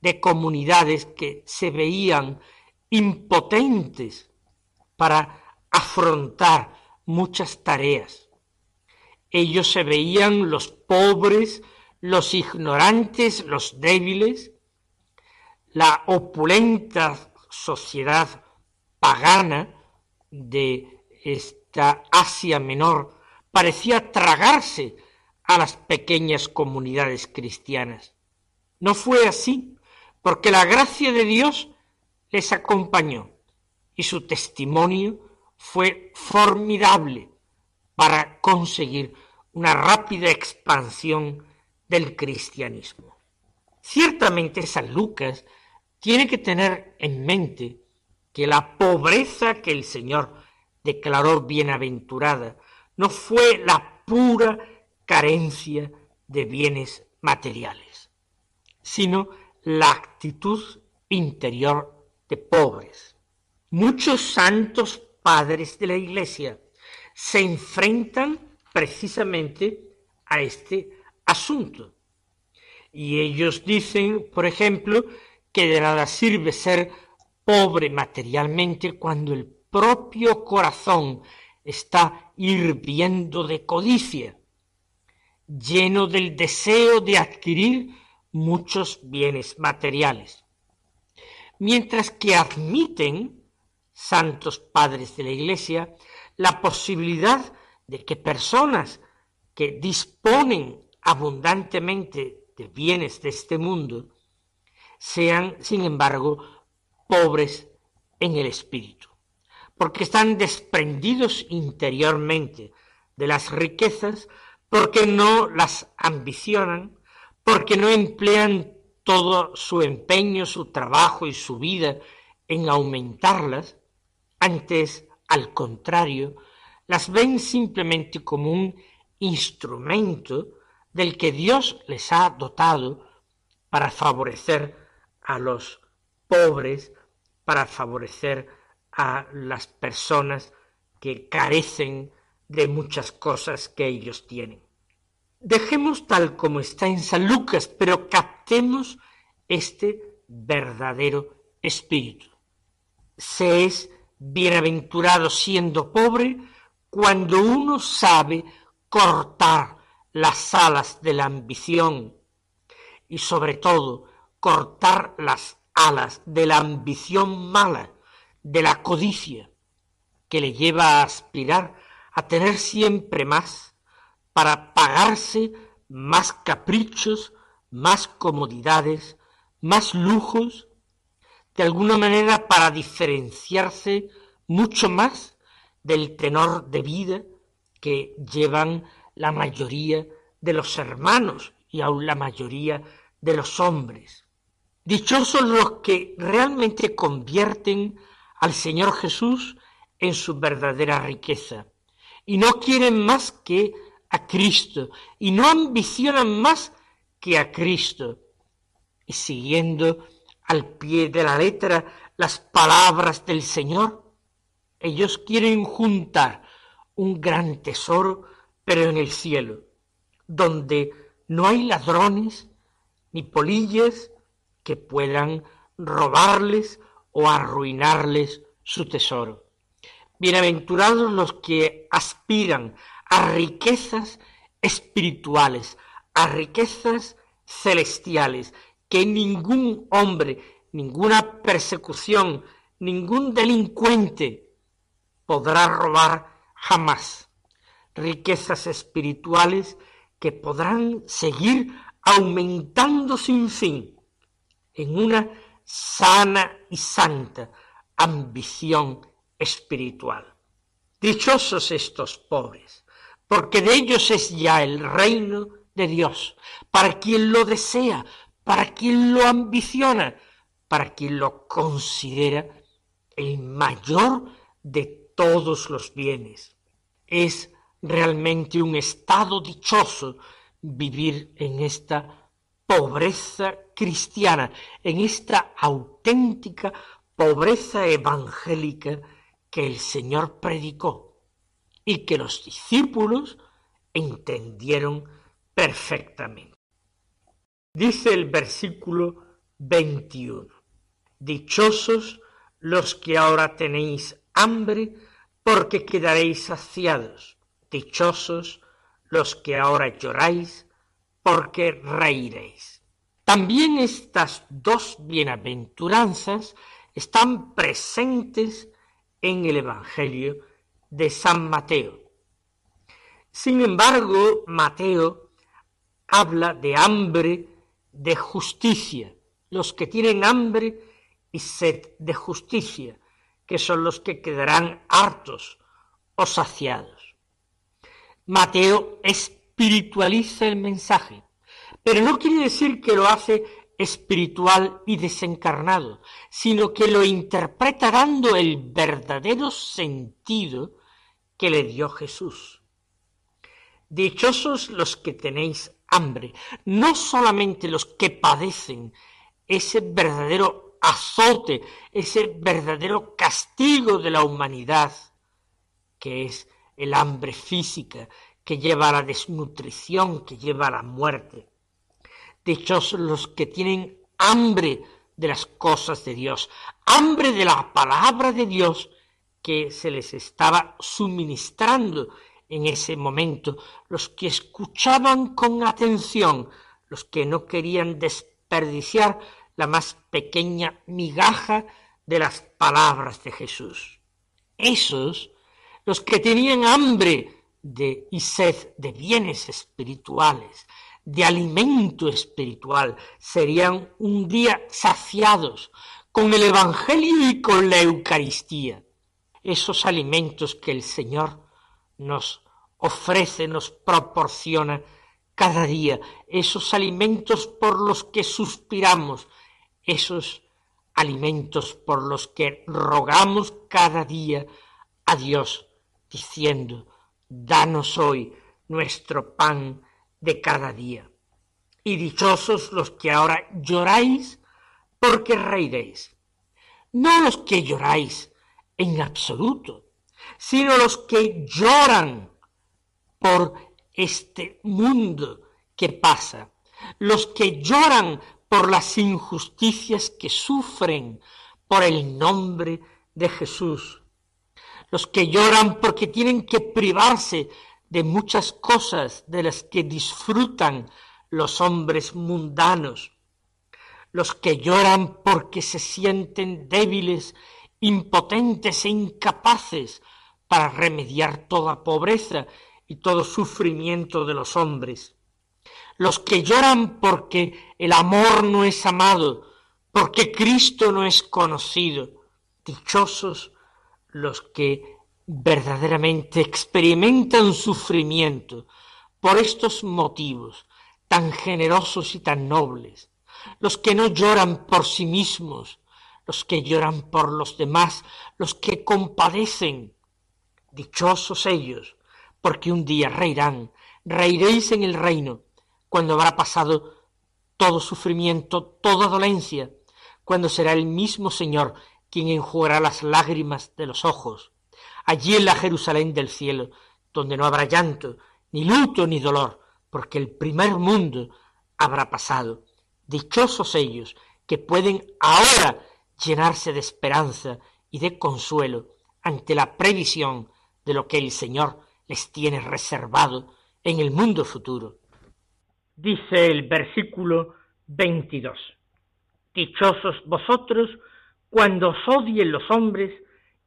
de 0.01 0.19
comunidades 0.19 1.07
que 1.07 1.41
se 1.47 1.71
veían 1.71 2.39
impotentes 2.91 4.29
para 4.95 5.43
afrontar 5.71 6.75
muchas 7.07 7.63
tareas. 7.63 8.29
Ellos 9.31 9.71
se 9.71 9.83
veían 9.83 10.51
los 10.51 10.67
pobres, 10.67 11.63
los 12.01 12.35
ignorantes, 12.35 13.43
los 13.47 13.81
débiles, 13.81 14.52
la 15.73 16.03
opulenta 16.07 17.31
sociedad 17.49 18.43
pagana 18.99 19.73
de 20.29 21.01
esta 21.23 22.03
Asia 22.11 22.59
Menor 22.59 23.19
parecía 23.51 24.11
tragarse 24.11 24.95
a 25.43 25.57
las 25.57 25.75
pequeñas 25.75 26.47
comunidades 26.47 27.27
cristianas. 27.27 28.15
No 28.79 28.95
fue 28.95 29.27
así, 29.27 29.77
porque 30.21 30.51
la 30.51 30.65
gracia 30.65 31.11
de 31.11 31.25
Dios 31.25 31.69
les 32.29 32.51
acompañó 32.51 33.31
y 33.95 34.03
su 34.03 34.25
testimonio 34.25 35.19
fue 35.57 36.11
formidable 36.15 37.29
para 37.95 38.39
conseguir 38.41 39.13
una 39.51 39.73
rápida 39.73 40.29
expansión 40.29 41.45
del 41.87 42.15
cristianismo. 42.15 43.17
Ciertamente 43.81 44.65
San 44.65 44.93
Lucas 44.93 45.45
tiene 46.03 46.27
que 46.27 46.37
tener 46.37 46.97
en 46.99 47.25
mente 47.25 47.79
que 48.33 48.45
la 48.45 48.77
pobreza 48.77 49.61
que 49.61 49.71
el 49.71 49.85
Señor 49.85 50.33
declaró 50.83 51.43
bienaventurada 51.43 52.57
no 52.97 53.09
fue 53.09 53.63
la 53.65 54.03
pura 54.05 54.59
carencia 55.05 55.89
de 56.27 56.43
bienes 56.43 57.07
materiales, 57.21 58.09
sino 58.81 59.29
la 59.61 59.91
actitud 59.91 60.81
interior 61.07 62.05
de 62.27 62.35
pobres. 62.35 63.15
Muchos 63.69 64.19
santos 64.19 65.01
padres 65.21 65.79
de 65.79 65.87
la 65.87 65.95
Iglesia 65.95 66.59
se 67.13 67.39
enfrentan 67.39 68.57
precisamente 68.73 69.95
a 70.25 70.41
este 70.41 70.99
asunto. 71.25 71.93
Y 72.91 73.21
ellos 73.21 73.63
dicen, 73.65 74.29
por 74.33 74.45
ejemplo, 74.45 75.05
que 75.53 75.67
de 75.67 75.79
nada 75.79 76.05
sirve 76.07 76.51
ser 76.51 76.91
pobre 77.45 77.89
materialmente 77.89 78.99
cuando 78.99 79.33
el 79.33 79.45
propio 79.45 80.43
corazón 80.43 81.21
está 81.63 82.33
hirviendo 82.35 83.45
de 83.45 83.65
codicia, 83.65 84.37
lleno 85.47 86.07
del 86.07 86.35
deseo 86.35 86.99
de 86.99 87.17
adquirir 87.17 87.89
muchos 88.31 88.99
bienes 89.03 89.59
materiales. 89.59 90.43
Mientras 91.59 92.09
que 92.11 92.35
admiten, 92.35 93.43
santos 93.93 94.59
padres 94.59 95.15
de 95.15 95.23
la 95.23 95.29
Iglesia, 95.29 95.95
la 96.35 96.61
posibilidad 96.61 97.53
de 97.85 98.03
que 98.03 98.15
personas 98.15 98.99
que 99.53 99.79
disponen 99.79 100.81
abundantemente 101.01 102.47
de 102.57 102.67
bienes 102.67 103.21
de 103.21 103.29
este 103.29 103.57
mundo 103.57 104.09
sean, 105.03 105.57
sin 105.59 105.83
embargo, 105.83 106.41
pobres 107.09 107.67
en 108.21 108.37
el 108.37 108.45
espíritu, 108.45 109.09
porque 109.77 110.05
están 110.05 110.37
desprendidos 110.37 111.45
interiormente 111.49 112.71
de 113.17 113.27
las 113.27 113.51
riquezas, 113.51 114.29
porque 114.69 115.05
no 115.05 115.49
las 115.49 115.91
ambicionan, 115.97 116.97
porque 117.43 117.75
no 117.75 117.89
emplean 117.89 118.77
todo 119.03 119.53
su 119.57 119.81
empeño, 119.81 120.45
su 120.45 120.71
trabajo 120.71 121.27
y 121.27 121.33
su 121.33 121.59
vida 121.59 121.97
en 122.47 122.69
aumentarlas, 122.69 123.75
antes, 124.39 125.05
al 125.27 125.53
contrario, 125.53 126.37
las 126.87 127.09
ven 127.11 127.39
simplemente 127.39 128.23
como 128.23 128.53
un 128.53 128.81
instrumento 129.19 130.47
del 130.93 131.17
que 131.17 131.33
Dios 131.33 131.83
les 131.89 132.09
ha 132.13 132.29
dotado 132.29 133.05
para 133.69 133.91
favorecer 133.91 134.82
a 135.23 135.39
los 135.39 135.81
pobres, 136.27 136.91
para 137.45 137.65
favorecer 137.65 138.47
a 138.91 139.27
las 139.33 139.67
personas 139.67 140.53
que 140.99 141.27
carecen 141.27 142.11
de 142.47 142.67
muchas 142.67 143.11
cosas 143.11 143.69
que 143.69 143.87
ellos 143.87 144.27
tienen. 144.27 144.61
Dejemos 145.39 146.07
tal 146.07 146.35
como 146.35 146.59
está 146.59 146.87
en 146.87 146.99
San 146.99 147.27
Lucas, 147.27 147.67
pero 147.67 148.07
captemos 148.09 148.97
este 149.47 150.21
verdadero 150.27 151.51
espíritu. 151.61 152.27
Se 153.17 153.65
es 153.65 153.89
bienaventurado 154.17 155.29
siendo 155.29 155.91
pobre 155.91 156.37
cuando 156.89 157.41
uno 157.41 157.79
sabe 157.79 158.45
cortar 158.87 159.77
las 160.13 160.53
alas 160.53 161.01
de 161.01 161.13
la 161.13 161.25
ambición 161.25 162.15
y 163.09 163.17
sobre 163.17 163.55
todo 163.55 164.05
cortar 164.43 165.15
las 165.17 165.57
alas 165.73 166.21
de 166.25 166.45
la 166.45 166.57
ambición 166.57 167.49
mala, 167.49 167.93
de 168.43 168.61
la 168.61 168.83
codicia, 168.83 169.49
que 170.27 170.41
le 170.41 170.51
lleva 170.51 170.99
a 170.99 171.03
aspirar 171.03 171.75
a 172.11 172.27
tener 172.27 172.57
siempre 172.57 173.23
más, 173.23 173.73
para 174.33 174.73
pagarse 174.73 175.53
más 175.87 176.33
caprichos, 176.33 177.31
más 177.69 178.09
comodidades, 178.09 179.15
más 179.61 179.93
lujos, 179.93 180.67
de 181.55 181.63
alguna 181.63 181.97
manera 181.97 182.49
para 182.49 182.69
diferenciarse 182.69 184.09
mucho 184.45 184.89
más 184.89 185.37
del 185.83 186.17
tenor 186.17 186.69
de 186.69 186.81
vida 186.81 187.23
que 187.79 188.13
llevan 188.17 188.83
la 189.15 189.31
mayoría 189.31 190.05
de 190.41 190.51
los 190.51 190.77
hermanos 190.77 191.53
y 191.69 191.79
aun 191.79 192.05
la 192.05 192.15
mayoría 192.15 192.83
de 193.21 193.37
los 193.37 193.61
hombres. 193.61 194.23
Dichosos 194.85 195.43
los 195.43 195.79
que 195.81 196.15
realmente 196.17 196.93
convierten 196.93 197.97
al 198.39 198.53
Señor 198.53 198.93
Jesús 198.93 199.55
en 199.99 200.13
su 200.13 200.39
verdadera 200.39 200.99
riqueza. 200.99 201.67
Y 202.25 202.37
no 202.37 202.59
quieren 202.59 203.05
más 203.05 203.31
que 203.31 203.73
a 204.09 204.27
Cristo 204.27 204.89
y 205.17 205.31
no 205.31 205.47
ambicionan 205.47 206.41
más 206.41 206.73
que 207.19 207.37
a 207.37 207.51
Cristo. 207.51 208.19
Y 209.05 209.13
siguiendo 209.13 210.07
al 210.43 210.77
pie 210.77 211.09
de 211.09 211.23
la 211.23 211.37
letra 211.37 211.85
las 212.17 212.39
palabras 212.39 213.25
del 213.25 213.41
Señor, 213.41 214.03
ellos 214.79 215.17
quieren 215.17 215.63
juntar 215.63 216.43
un 216.95 217.21
gran 217.21 217.61
tesoro, 217.61 218.23
pero 218.65 218.83
en 218.83 218.97
el 218.97 219.09
cielo, 219.09 219.61
donde 220.27 220.91
no 221.27 221.47
hay 221.47 221.63
ladrones, 221.63 222.49
ni 223.13 223.23
polillas 223.23 224.11
que 224.63 224.75
puedan 224.75 225.43
robarles 225.77 226.79
o 227.11 227.29
arruinarles 227.29 228.41
su 228.63 228.87
tesoro. 228.87 229.45
Bienaventurados 230.19 231.11
los 231.11 231.33
que 231.33 231.87
aspiran 231.91 232.75
a 233.09 233.31
riquezas 233.31 234.19
espirituales, 234.61 235.77
a 236.13 236.27
riquezas 236.27 237.17
celestiales, 237.45 238.53
que 238.87 239.05
ningún 239.05 239.87
hombre, 239.91 240.63
ninguna 240.71 241.41
persecución, 241.41 242.43
ningún 242.79 243.33
delincuente 243.33 244.49
podrá 245.25 245.67
robar 245.67 246.27
jamás. 246.55 247.29
Riquezas 247.95 248.67
espirituales 248.67 249.77
que 250.19 250.31
podrán 250.31 251.03
seguir 251.05 251.73
aumentando 252.01 253.17
sin 253.17 253.49
fin 253.49 253.92
en 254.73 254.97
una 254.97 255.29
sana 255.63 256.57
y 256.69 256.77
santa 256.77 257.51
ambición 257.95 259.01
espiritual. 259.37 260.35
Dichosos 260.99 261.71
estos 261.71 262.17
pobres, 262.17 262.85
porque 263.27 263.61
de 263.61 263.73
ellos 263.73 264.09
es 264.11 264.29
ya 264.29 264.63
el 264.63 264.79
reino 264.79 265.49
de 265.75 265.87
Dios, 265.87 266.35
para 266.71 266.99
quien 266.99 267.31
lo 267.31 267.45
desea, 267.45 268.05
para 268.43 268.73
quien 268.73 269.13
lo 269.13 269.25
ambiciona, 269.25 270.15
para 270.67 270.93
quien 270.93 271.19
lo 271.19 271.47
considera 271.47 272.47
el 273.15 273.39
mayor 273.39 274.31
de 274.63 275.11
todos 275.15 275.69
los 275.69 275.93
bienes. 275.93 276.55
Es 277.05 277.51
realmente 277.81 278.61
un 278.61 278.75
estado 278.75 279.41
dichoso 279.41 280.17
vivir 280.61 281.33
en 281.35 281.59
esta 281.59 282.22
pobreza 282.65 283.55
cristiana, 283.75 284.51
en 284.83 284.99
esta 285.01 285.53
auténtica 285.57 286.73
pobreza 287.15 287.87
evangélica 287.87 288.99
que 289.49 289.67
el 289.67 289.77
Señor 289.77 290.39
predicó 290.39 291.21
y 291.85 292.05
que 292.05 292.17
los 292.17 292.43
discípulos 292.43 293.37
entendieron 293.93 295.03
perfectamente. 295.53 296.57
Dice 297.73 298.13
el 298.13 298.29
versículo 298.29 299.25
21, 299.57 300.47
Dichosos 301.19 302.19
los 302.59 302.95
que 302.95 303.17
ahora 303.17 303.55
tenéis 303.55 304.19
hambre, 304.33 304.95
porque 305.43 305.85
quedaréis 305.85 306.45
saciados. 306.45 307.37
Dichosos 307.69 308.61
los 309.09 309.35
que 309.35 309.57
ahora 309.57 309.97
lloráis, 309.97 310.67
porque 311.23 311.71
reiréis. 311.71 312.83
También 313.23 313.79
estas 313.79 314.45
dos 314.49 314.97
bienaventuranzas 314.99 316.55
están 316.93 317.55
presentes 317.55 318.69
en 319.21 319.45
el 319.45 319.57
Evangelio 319.57 320.37
de 320.89 321.09
San 321.09 321.49
Mateo. 321.49 322.01
Sin 323.31 323.61
embargo, 323.61 324.43
Mateo 324.45 325.31
habla 326.07 326.53
de 326.53 326.75
hambre 326.75 327.47
de 327.91 328.15
justicia, 328.15 329.15
los 329.49 329.73
que 329.73 329.87
tienen 329.87 330.23
hambre 330.23 330.81
y 331.31 331.39
sed 331.39 331.93
de 331.97 332.13
justicia, 332.13 332.99
que 333.45 333.57
son 333.57 333.83
los 333.83 334.01
que 334.01 334.21
quedarán 334.21 334.83
hartos 334.89 335.57
o 336.15 336.25
saciados. 336.25 337.15
Mateo 338.25 338.99
espiritualiza 339.55 340.47
el 340.47 340.55
mensaje, 340.55 341.23
pero 341.83 342.01
no 342.01 342.17
quiere 342.17 342.43
decir 342.43 342.81
que 342.81 342.95
lo 342.95 343.07
hace 343.07 343.43
espiritual 343.77 344.81
y 344.87 344.97
desencarnado, 344.97 346.01
sino 346.31 346.73
que 346.73 346.87
lo 346.87 347.03
interpreta 347.03 347.91
dando 347.91 348.35
el 348.35 348.57
verdadero 348.57 349.51
sentido 349.51 350.77
que 351.37 351.51
le 351.51 351.63
dio 351.63 351.89
Jesús. 351.89 352.63
Dichosos 353.89 354.69
los 354.69 354.97
que 354.97 355.13
tenéis 355.13 355.71
hambre, 355.87 356.33
no 356.65 356.95
solamente 356.95 357.67
los 357.67 357.85
que 357.85 358.09
padecen 358.09 358.91
ese 359.47 359.81
verdadero 359.81 360.79
azote, 360.81 361.61
ese 361.91 362.33
verdadero 362.39 363.15
castigo 363.15 363.99
de 363.99 364.09
la 364.09 364.23
humanidad, 364.23 364.93
que 365.99 366.25
es 366.25 366.47
el 366.75 366.95
hambre 366.95 367.33
física, 367.33 368.09
que 368.43 368.57
lleva 368.57 368.89
a 368.89 368.93
la 368.93 369.03
desnutrición, 369.03 370.25
que 370.25 370.37
lleva 370.37 370.67
a 370.67 370.71
la 370.71 370.83
muerte. 370.83 371.47
Dichosos 372.43 372.99
los 372.99 373.27
que 373.27 373.45
tienen 373.45 373.97
hambre 374.17 374.83
de 375.15 375.27
las 375.27 375.45
cosas 375.45 376.03
de 376.05 376.13
Dios, 376.13 376.49
hambre 376.85 377.31
de 377.31 377.45
la 377.45 377.71
palabra 377.73 378.31
de 378.31 378.45
Dios 378.45 378.89
que 379.41 379.71
se 379.71 379.91
les 379.91 380.13
estaba 380.13 380.75
suministrando 380.79 382.09
en 382.49 382.67
ese 382.67 382.95
momento, 382.95 383.57
los 383.89 384.09
que 384.09 384.27
escuchaban 384.27 385.35
con 385.35 385.65
atención, 385.65 386.49
los 386.89 387.03
que 387.03 387.25
no 387.25 387.45
querían 387.45 387.99
desperdiciar 387.99 389.19
la 389.55 389.67
más 389.67 389.97
pequeña 390.09 390.81
migaja 390.85 391.65
de 392.05 392.19
las 392.19 392.41
palabras 392.57 393.23
de 393.23 393.31
Jesús. 393.31 393.99
Esos, 394.57 395.31
los 395.85 396.01
que 396.01 396.19
tenían 396.19 396.65
hambre 396.65 397.42
de 397.63 398.07
y 398.11 398.19
sed 398.19 398.73
de 398.77 398.91
bienes 398.91 399.49
espirituales, 399.49 400.67
de 401.05 401.25
alimento 401.25 402.07
espiritual, 402.07 402.95
serían 403.17 403.89
un 403.97 404.27
día 404.27 404.61
saciados 404.69 405.71
con 406.11 406.33
el 406.33 406.43
Evangelio 406.43 407.29
y 407.29 407.41
con 407.41 407.69
la 407.69 407.81
Eucaristía. 407.81 408.83
Esos 409.43 409.85
alimentos 409.85 410.55
que 410.55 410.71
el 410.71 410.83
Señor 410.83 411.41
nos 411.97 412.43
ofrece, 412.77 413.47
nos 413.47 413.71
proporciona 413.71 414.81
cada 415.35 415.65
día, 415.65 415.99
esos 416.27 416.73
alimentos 416.73 417.47
por 417.47 417.79
los 417.79 418.03
que 418.03 418.23
suspiramos, 418.23 419.27
esos 419.83 420.43
alimentos 420.93 421.73
por 421.73 422.03
los 422.03 422.27
que 422.27 422.63
rogamos 422.67 423.53
cada 423.67 424.05
día 424.05 424.45
a 425.05 425.15
Dios, 425.15 425.67
diciendo, 426.09 426.87
danos 427.41 427.97
hoy 427.97 428.33
nuestro 428.67 429.35
pan 429.35 429.81
de 430.19 430.39
cada 430.39 430.71
día. 430.71 431.09
Y 431.83 431.97
dichosos 431.97 432.71
los 432.71 432.91
que 432.91 433.11
ahora 433.11 433.49
lloráis, 433.53 434.39
porque 434.99 435.35
reiréis. 435.35 436.15
No 436.93 437.21
los 437.23 437.37
que 437.37 437.63
lloráis 437.63 438.31
en 438.77 439.01
absoluto, 439.01 439.89
sino 440.37 440.77
los 440.77 440.97
que 440.97 441.45
lloran 441.47 442.31
por 443.19 443.53
este 443.93 444.59
mundo 444.63 445.41
que 445.75 445.89
pasa, 445.89 446.51
los 446.99 447.27
que 447.27 447.61
lloran 447.61 448.21
por 448.47 448.69
las 448.69 448.97
injusticias 448.97 450.11
que 450.11 450.29
sufren 450.29 451.19
por 451.67 451.83
el 451.83 452.17
nombre 452.17 452.79
de 453.15 453.29
Jesús, 453.29 454.02
los 454.93 455.07
que 455.07 455.27
lloran 455.27 455.79
porque 455.81 456.05
tienen 456.05 456.45
que 456.45 456.59
privarse 456.59 457.49
de 457.89 458.03
muchas 458.03 458.53
cosas 458.53 459.23
de 459.25 459.41
las 459.41 459.63
que 459.63 459.81
disfrutan 459.81 460.87
los 461.31 461.61
hombres 461.61 462.13
mundanos, 462.13 463.11
los 464.11 464.35
que 464.35 464.57
lloran 464.57 465.23
porque 465.23 465.63
se 465.63 465.79
sienten 465.79 466.69
débiles, 466.69 467.33
impotentes 467.79 468.85
e 468.85 468.89
incapaces 468.89 470.03
para 470.47 470.69
remediar 470.69 471.47
toda 471.47 471.83
pobreza 471.83 472.45
y 472.87 472.97
todo 472.97 473.23
sufrimiento 473.23 474.25
de 474.25 474.35
los 474.35 474.55
hombres, 474.55 475.15
los 475.97 476.19
que 476.19 476.43
lloran 476.43 476.99
porque 476.99 477.73
el 477.79 477.93
amor 477.93 478.43
no 478.43 478.63
es 478.63 478.85
amado, 478.85 479.47
porque 479.91 480.31
Cristo 480.31 480.91
no 480.91 481.03
es 481.03 481.23
conocido, 481.23 482.11
dichosos 482.63 483.52
los 484.13 484.41
que 484.41 484.97
verdaderamente 485.25 486.41
experimentan 486.41 487.53
sufrimiento 487.53 488.67
por 489.19 489.37
estos 489.37 489.83
motivos 489.83 490.65
tan 491.07 491.31
generosos 491.31 492.15
y 492.15 492.19
tan 492.19 492.47
nobles, 492.47 493.09
los 493.59 493.77
que 493.77 493.95
no 493.95 494.07
lloran 494.07 494.65
por 494.65 494.85
sí 494.85 495.05
mismos, 495.05 495.79
los 496.25 496.45
que 496.45 496.63
lloran 496.63 497.09
por 497.09 497.31
los 497.31 497.57
demás, 497.57 498.03
los 498.37 498.55
que 498.55 498.83
compadecen, 498.83 499.93
dichosos 500.71 501.45
ellos, 501.45 501.95
porque 502.41 502.71
un 502.71 502.85
día 502.85 503.09
reirán, 503.09 503.71
reiréis 504.05 504.71
en 504.71 504.83
el 504.83 504.93
reino, 504.93 505.41
cuando 505.89 506.13
habrá 506.13 506.35
pasado 506.35 506.95
todo 507.57 507.79
sufrimiento, 507.79 508.63
toda 508.81 509.07
dolencia, 509.07 509.71
cuando 510.23 510.49
será 510.49 510.73
el 510.73 510.85
mismo 510.85 511.29
Señor 511.29 511.75
quien 512.13 512.27
enjugará 512.27 512.79
las 512.79 513.01
lágrimas 513.01 513.75
de 513.75 513.87
los 513.87 514.05
ojos, 514.05 514.51
allí 515.03 515.35
en 515.35 515.45
la 515.45 515.55
Jerusalén 515.55 516.13
del 516.13 516.29
cielo, 516.29 516.69
donde 517.11 517.35
no 517.37 517.43
habrá 517.43 517.63
llanto, 517.63 518.17
ni 518.51 518.65
luto, 518.65 519.07
ni 519.07 519.19
dolor, 519.19 519.59
porque 519.89 520.19
el 520.19 520.29
primer 520.29 520.75
mundo 520.77 521.29
habrá 521.75 522.11
pasado. 522.11 522.65
Dichosos 523.07 523.73
ellos 523.73 524.15
que 524.45 524.59
pueden 524.59 525.03
ahora 525.19 525.81
llenarse 526.23 526.71
de 526.71 526.81
esperanza 526.81 527.57
y 527.89 527.97
de 527.97 528.19
consuelo 528.19 528.89
ante 529.23 529.55
la 529.55 529.75
previsión 529.75 530.49
de 530.85 530.93
lo 530.93 531.07
que 531.07 531.17
el 531.17 531.31
Señor 531.31 531.79
les 532.07 532.31
tiene 532.31 532.59
reservado 532.59 533.55
en 533.83 533.99
el 533.99 534.11
mundo 534.11 534.45
futuro. 534.45 534.97
Dice 535.95 536.45
el 536.45 536.67
versículo 536.67 537.55
22. 537.87 538.55
Dichosos 539.55 540.15
vosotros 540.27 540.91
cuando 541.53 541.89
os 541.89 542.07
odien 542.07 542.51
los 542.51 542.63
hombres 542.71 543.13